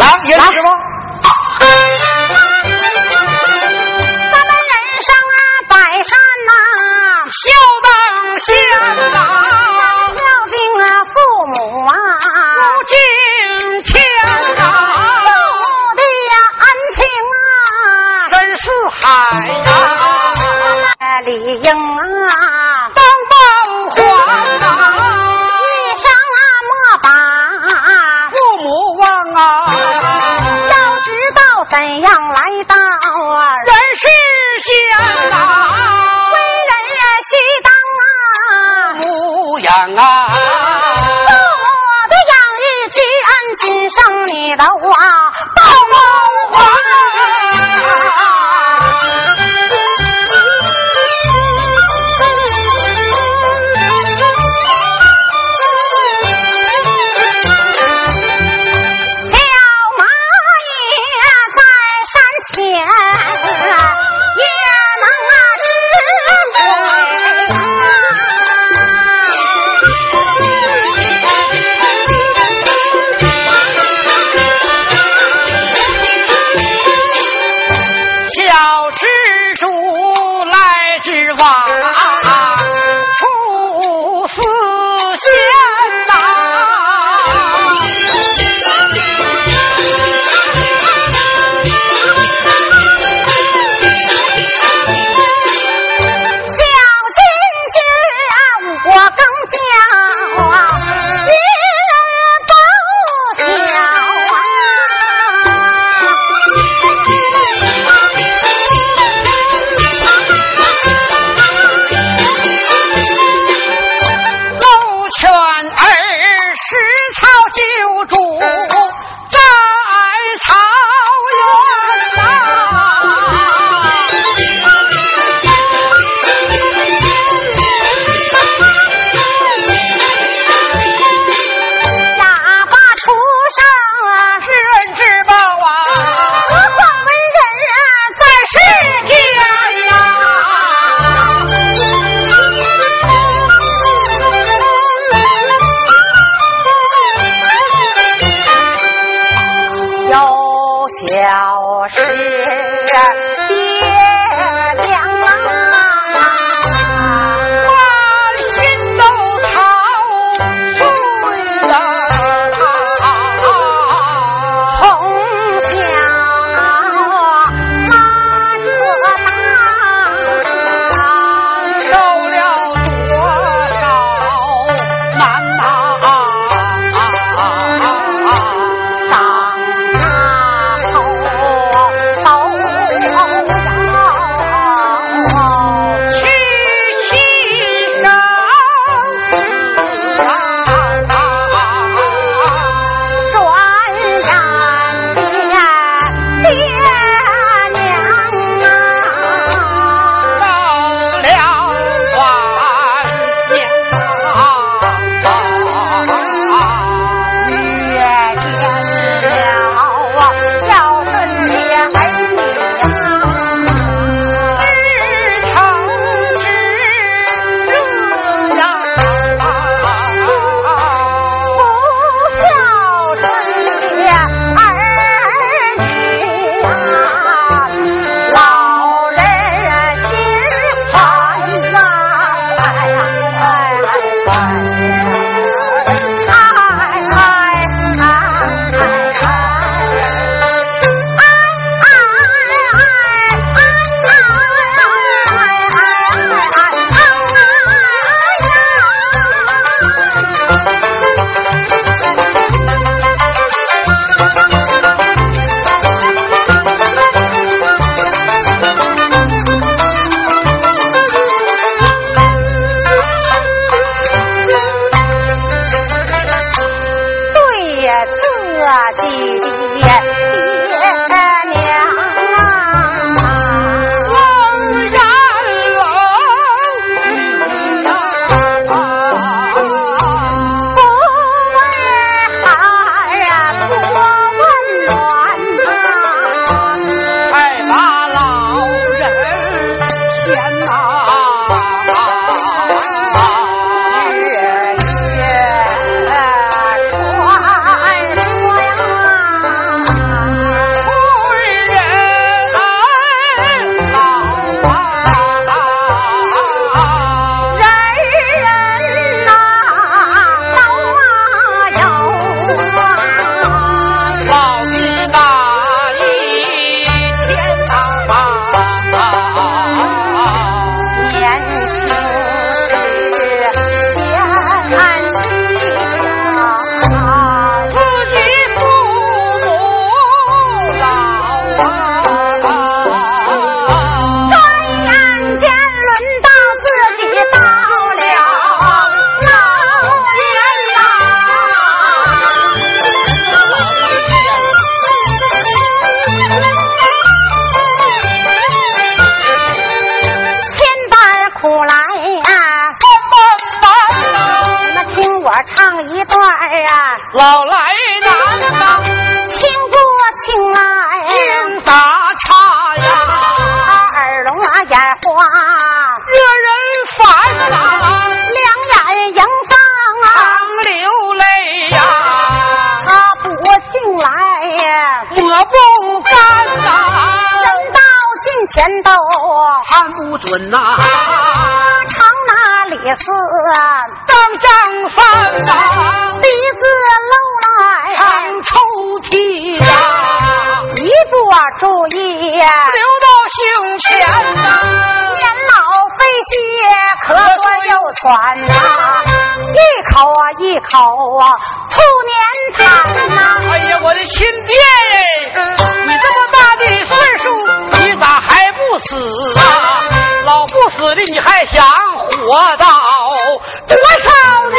[0.00, 0.70] 来，你来吃吗？
[4.32, 4.72] 咱们人
[5.04, 5.38] 生啊，
[5.68, 6.10] 百善
[6.48, 6.52] 呐、
[7.28, 7.40] 孝
[7.84, 7.88] 当
[8.40, 8.48] 先
[9.12, 9.59] 呐、
[391.60, 393.84] 注意流到胸前
[394.36, 394.48] 呐。
[395.18, 395.54] 年老
[395.98, 396.32] 肺血
[397.06, 398.00] 咳嗽又喘
[398.46, 399.04] 呐。
[399.52, 399.60] 一
[399.92, 400.72] 口啊一口
[401.18, 401.22] 啊
[401.70, 401.76] 吐
[402.08, 402.16] 粘
[402.56, 403.18] 痰呐。
[403.52, 404.56] 哎呀我的亲爹
[404.94, 404.96] 哎
[405.84, 407.24] 你这么大的岁数
[407.84, 409.40] 你咋还不死啊。
[410.24, 412.66] 老不死的你还想活到？
[413.68, 414.58] 多少年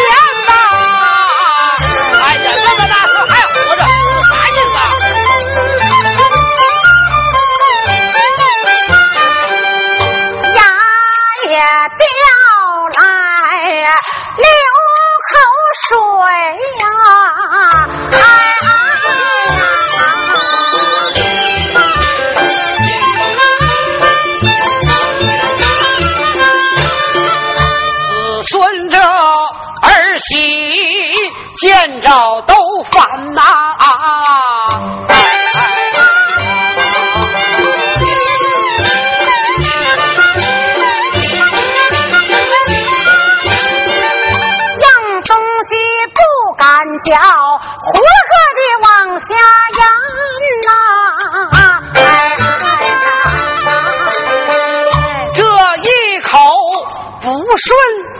[16.62, 16.91] Yeah.
[47.04, 48.88] 叫呼啦个的往
[49.20, 49.26] 下
[49.80, 49.82] 压
[50.66, 50.70] 呐，
[55.36, 55.40] 这
[55.82, 55.90] 一
[56.22, 56.30] 口
[57.22, 57.28] 不
[57.58, 57.70] 顺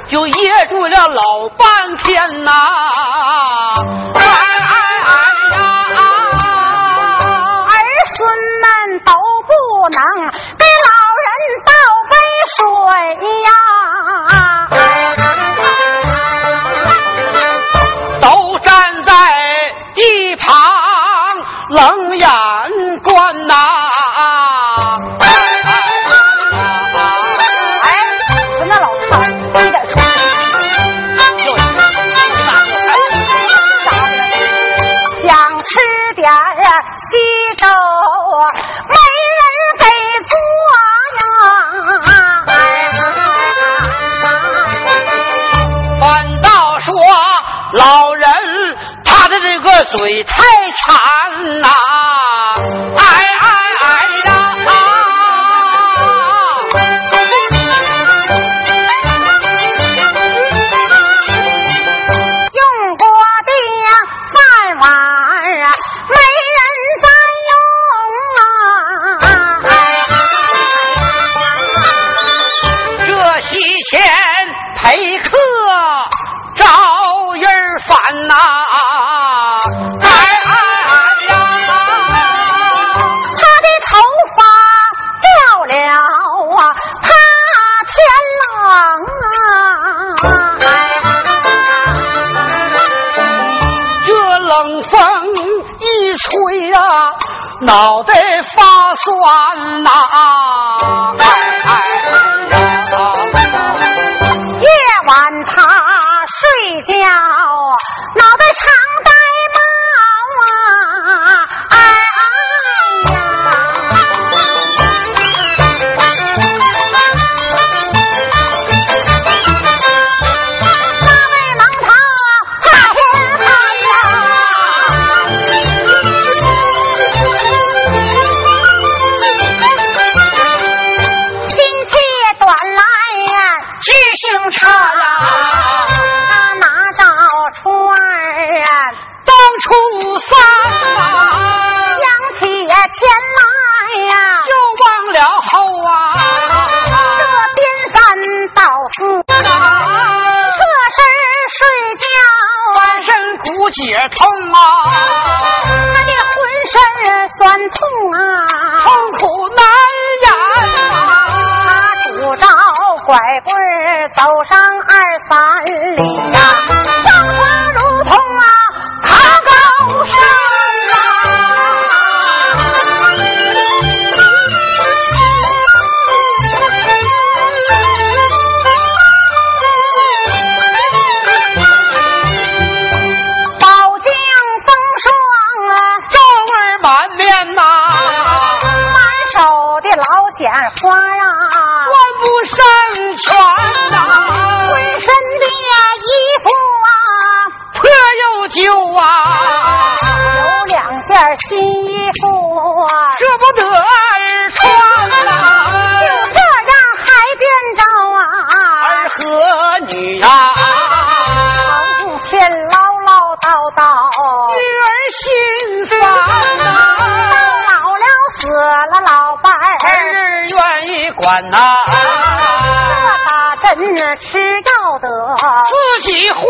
[0.10, 2.52] 就噎住了老半天呐。
[97.72, 98.14] 脑袋
[98.54, 99.90] 发酸呐。
[134.50, 135.41] 唱啦
[164.16, 164.94] 走上二
[165.30, 166.04] 三里
[166.34, 166.40] 呀
[167.04, 168.44] 上床如同啊
[169.04, 169.10] 爬
[169.42, 170.16] 高山
[170.92, 170.96] 呐
[183.60, 183.68] 保
[184.00, 184.10] 驾
[184.66, 184.70] 风
[185.02, 185.06] 霜
[185.70, 185.74] 啊
[186.10, 186.16] 皱
[186.52, 187.62] 纹满面呐。
[188.94, 189.00] 满
[189.32, 189.40] 手
[189.82, 190.04] 的老
[190.38, 190.52] 茧
[190.82, 191.24] 花呀
[191.88, 192.58] 我不伸
[193.18, 193.32] 手
[221.32, 221.58] 管呐。
[221.88, 221.96] 这
[223.26, 225.08] 打针吃药的，
[225.40, 226.42] 自己花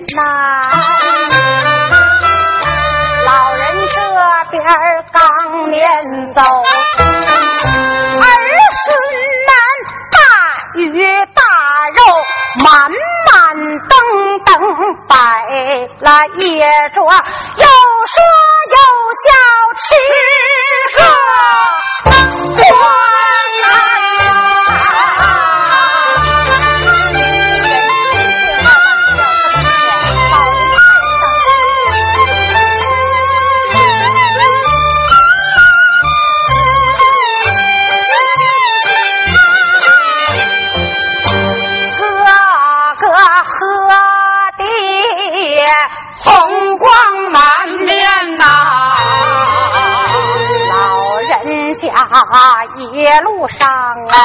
[0.00, 0.24] 是难。
[3.26, 3.96] 老人这
[4.50, 4.64] 边
[5.12, 5.20] 刚
[5.70, 6.44] 撵走，儿
[8.84, 8.88] 孙
[9.46, 9.50] 们
[10.10, 10.16] 大
[10.76, 10.80] 鱼
[11.34, 11.42] 大
[11.94, 11.98] 肉
[12.64, 12.90] 满
[13.26, 13.32] 满
[13.88, 13.92] 登
[14.46, 14.48] 登
[15.06, 15.14] 摆
[16.00, 16.40] 了一
[16.94, 17.66] 桌，又
[18.06, 18.16] 说
[18.70, 18.76] 又
[19.22, 19.28] 笑。
[19.82, 19.88] 吃
[52.82, 54.16] 一路上啊，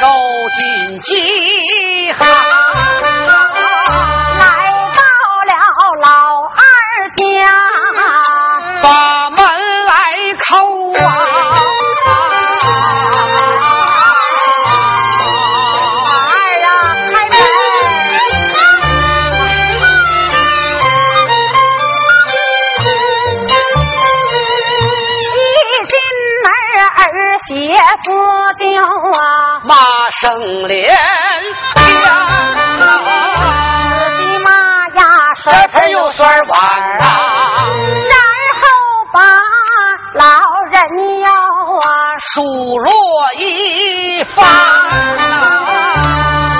[0.00, 0.06] 受
[0.58, 2.26] 尽饥寒，
[44.34, 44.44] 放，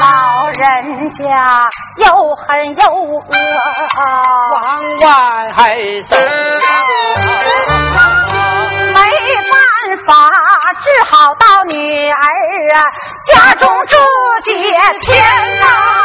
[0.00, 0.04] 老
[0.50, 1.20] 人家
[1.98, 3.22] 又恨又恶，
[4.52, 4.60] 往
[5.00, 5.06] 外
[6.06, 6.16] 走。
[8.94, 8.98] 没
[9.50, 9.56] 办
[10.06, 10.10] 法
[10.82, 11.76] 只好到女
[12.10, 12.14] 儿
[13.32, 13.96] 家中住
[14.42, 16.01] 几天呐。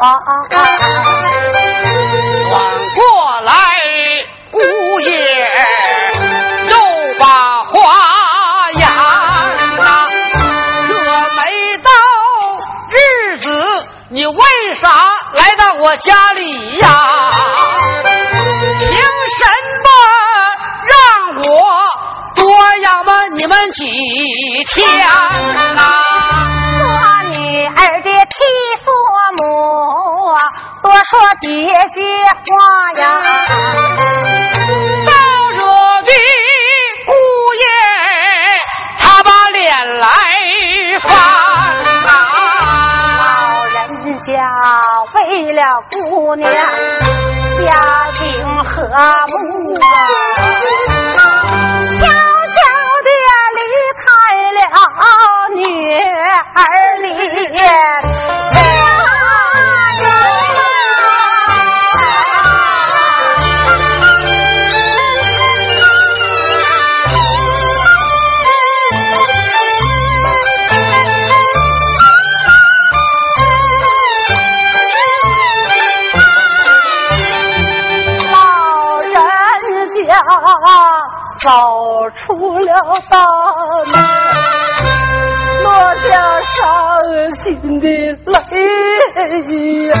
[0.00, 0.56] 啊啊啊！
[2.50, 2.54] 转
[2.94, 3.52] 过来，
[4.52, 4.60] 姑
[5.00, 5.10] 爷
[6.70, 6.74] 又
[7.18, 8.86] 把话呀，
[10.86, 10.94] 这
[11.34, 11.90] 没到
[12.90, 13.50] 日子，
[14.10, 14.88] 你为啥
[15.34, 16.86] 来到我家里呀？
[18.78, 19.42] 凭什
[19.82, 19.88] 么
[20.86, 20.94] 让
[21.42, 21.50] 我
[22.36, 23.84] 多养了你们几
[24.74, 25.04] 天
[25.76, 25.97] 啊？
[31.04, 31.48] 说姐
[31.90, 32.02] 姐
[32.46, 33.02] 话呀。
[35.06, 35.10] 招
[35.52, 35.60] 惹
[36.02, 36.10] 的
[37.06, 37.12] 姑
[37.54, 37.64] 爷，
[38.98, 40.06] 他把脸来
[41.00, 41.06] 翻
[42.04, 43.74] 老人
[44.20, 44.26] 家
[45.14, 45.16] 为
[45.52, 46.50] 了姑娘
[47.64, 48.24] 家庭
[48.64, 48.76] 和
[49.28, 49.84] 睦啊。
[56.58, 58.07] 儿
[81.40, 82.72] 跑出了
[83.08, 83.18] 大
[83.86, 83.94] 门，
[85.62, 86.08] 落下
[86.42, 86.56] 伤
[87.44, 87.86] 心的
[88.50, 89.92] 泪呀。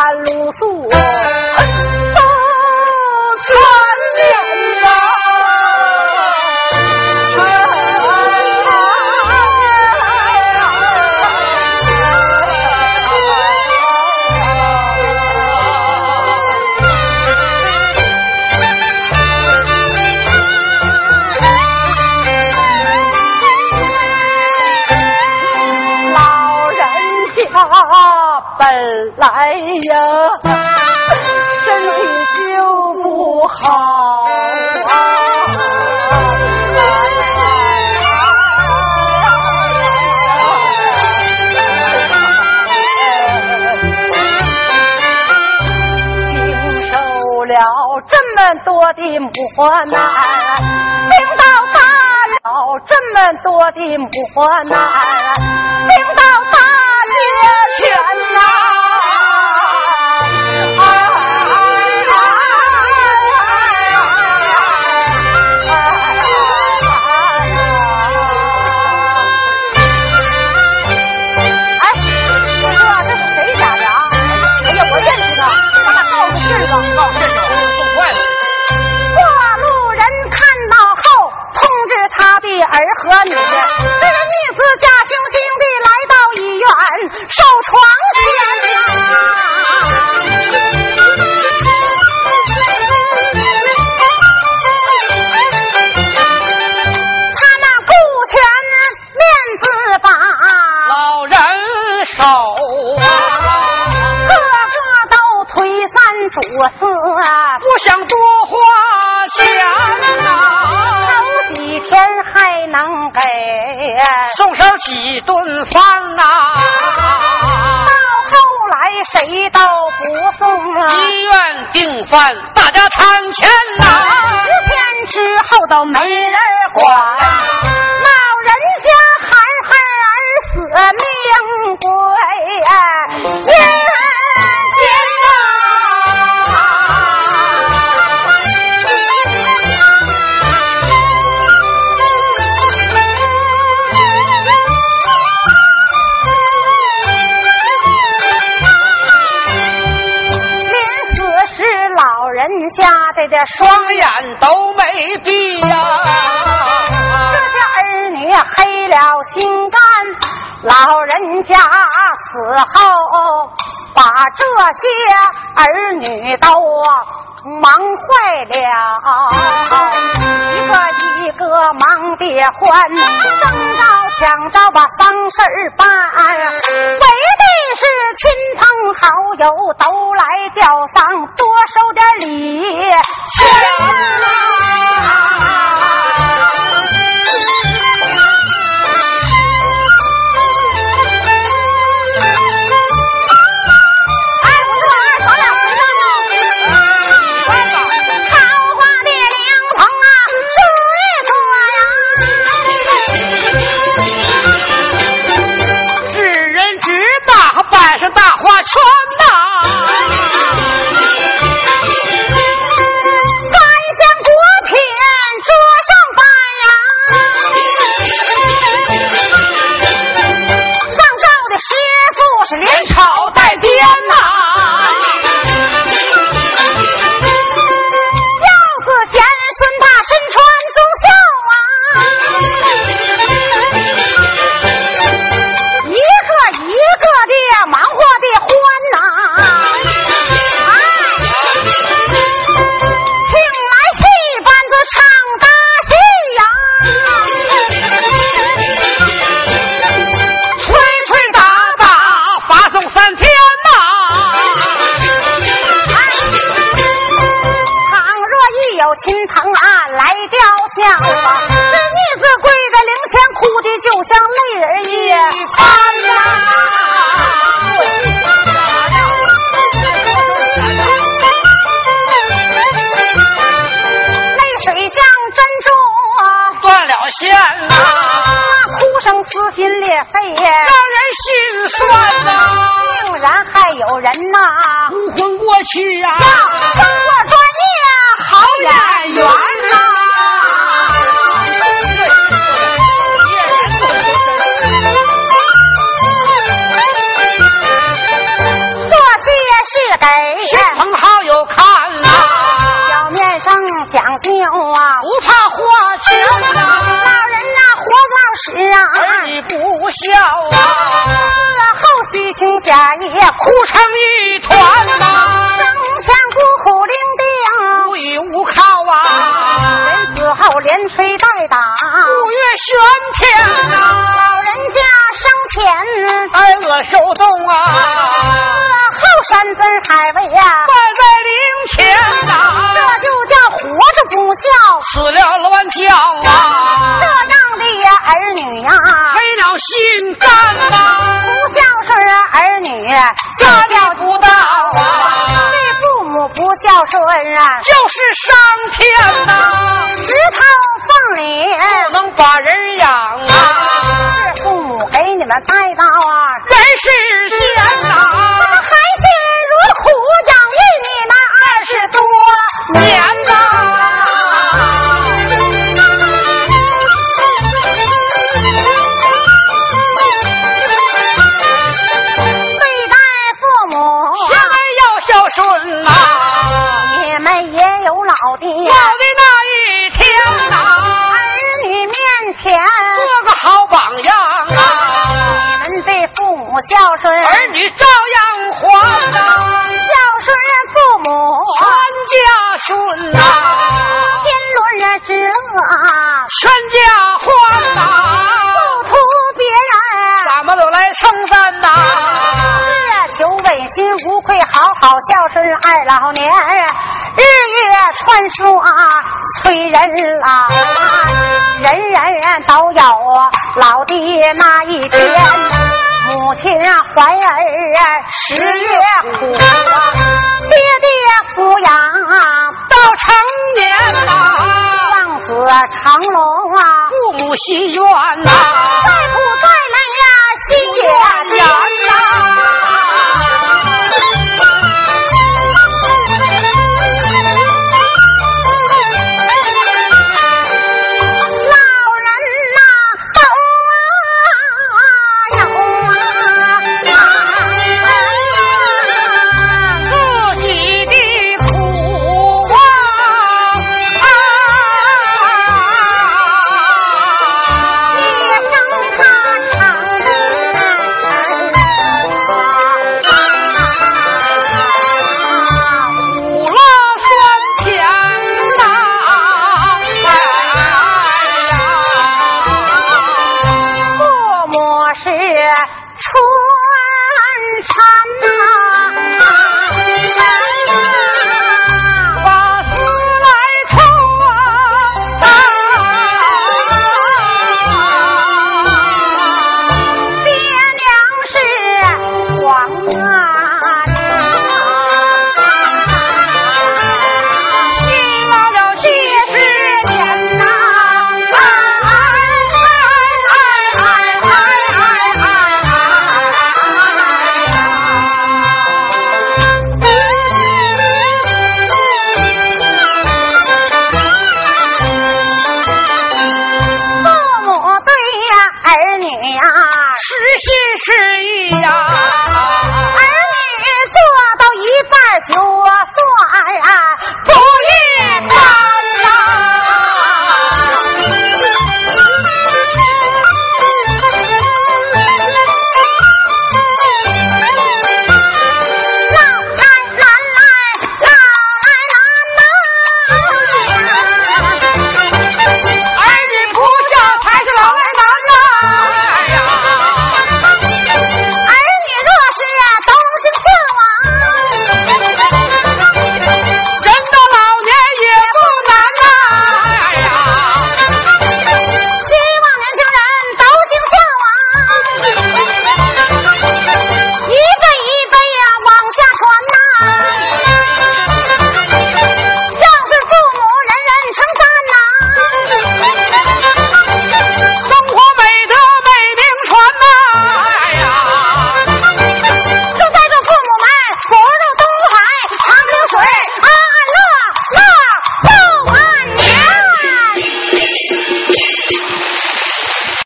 [0.00, 1.09] 看鲁肃。
[29.32, 29.94] 哎呀，
[31.64, 31.66] 身
[31.96, 31.98] 体
[32.34, 32.40] 就
[33.02, 33.04] 不
[33.46, 33.54] 好。
[46.32, 46.34] 经
[46.82, 46.92] 受
[47.44, 47.54] 了
[48.08, 49.96] 这么多的磨难，
[51.08, 51.78] 领到大
[52.34, 52.44] 了
[52.84, 53.78] 这么多的
[54.34, 54.74] 磨难，
[55.86, 56.56] 领到大
[57.12, 57.14] 爹
[57.78, 57.80] 去。
[83.24, 83.49] 几顿饭
[122.10, 123.86] 饭，大家餐前来。
[123.86, 124.76] 十天
[125.08, 125.94] 之后到门
[152.40, 154.08] 人家的这双眼
[154.40, 154.82] 都没
[155.18, 155.68] 闭呀、
[157.34, 158.16] 这些儿女
[158.56, 159.78] 黑了心肝，
[160.62, 160.72] 老
[161.02, 161.60] 人家死
[162.72, 162.72] 后
[163.94, 164.00] 把
[164.34, 164.88] 这些
[165.54, 166.48] 儿女都
[167.60, 168.56] 忙坏了，
[170.54, 170.72] 一个
[171.26, 173.00] 一个忙得欢，争
[173.76, 173.82] 着
[174.18, 177.44] 想着把丧事儿办，为的
[177.76, 177.82] 是
[178.18, 178.62] 亲朋
[178.94, 179.44] 好友
[179.74, 180.98] 都来吊丧，
[181.36, 182.28] 多收点礼
[182.90, 182.98] 钱
[185.06, 185.59] 啊。
[320.80, 322.64] 连吹带打，五月玄
[323.18, 323.20] 天
[323.68, 323.76] 呐、
[324.16, 324.80] 老人家
[325.20, 325.60] 生前
[326.32, 331.30] 挨饿受冻啊，死后山珍海味呀、拜在灵
[331.68, 331.76] 前
[332.26, 332.32] 呐、
[332.74, 333.60] 这就叫活
[333.92, 334.40] 着不孝。
[334.94, 335.84] 死了乱叫
[336.24, 336.98] 啊。
[336.98, 338.70] 这，样的呀儿女呀，
[339.14, 340.26] 没了心肝
[340.70, 340.74] 呐、
[341.26, 341.90] 不孝顺
[342.32, 342.88] 儿女，
[343.38, 344.80] 家教不到啊，
[346.20, 347.02] 母不孝顺
[347.38, 348.36] 啊，就是上
[348.72, 349.32] 天呐、
[349.96, 350.38] 石头
[350.86, 351.48] 缝里
[351.86, 353.26] 不能把人养啊，
[354.36, 356.86] 是父母给你们带到啊，人是
[357.30, 357.38] 仙
[357.84, 357.90] 呐、
[387.00, 387.84] 顺，儿女照
[388.16, 388.18] 样
[388.52, 388.60] 还
[389.12, 390.28] 呐、孝顺
[390.72, 391.08] 父母，
[391.58, 391.60] 全
[392.10, 392.16] 家
[392.64, 392.68] 顺
[393.12, 393.18] 呐、
[394.22, 394.60] 天伦
[395.02, 395.32] 之乐，
[396.40, 396.76] 全家
[397.18, 397.24] 欢
[397.74, 397.78] 呐、
[398.54, 398.90] 不图
[399.36, 399.72] 别人。
[400.34, 401.66] 咱们都来称赞呐、
[403.12, 406.32] 只求问心无愧，好好孝顺二老年，
[407.16, 407.60] 日月
[407.98, 408.38] 穿梭
[409.42, 409.80] 催人
[410.20, 410.28] 老，
[411.60, 411.68] 人
[412.20, 412.82] 人都有
[413.56, 415.89] 老爹那一天。
[416.08, 416.50] 母亲
[416.94, 417.44] 怀儿
[417.78, 418.68] 啊十月
[419.18, 420.88] 苦爹爹
[421.36, 422.16] 抚养啊
[422.68, 423.14] 到成
[423.54, 424.32] 年啊
[424.92, 425.32] 望子
[425.70, 427.82] 成龙啊父母心愿
[428.24, 429.19] 呐。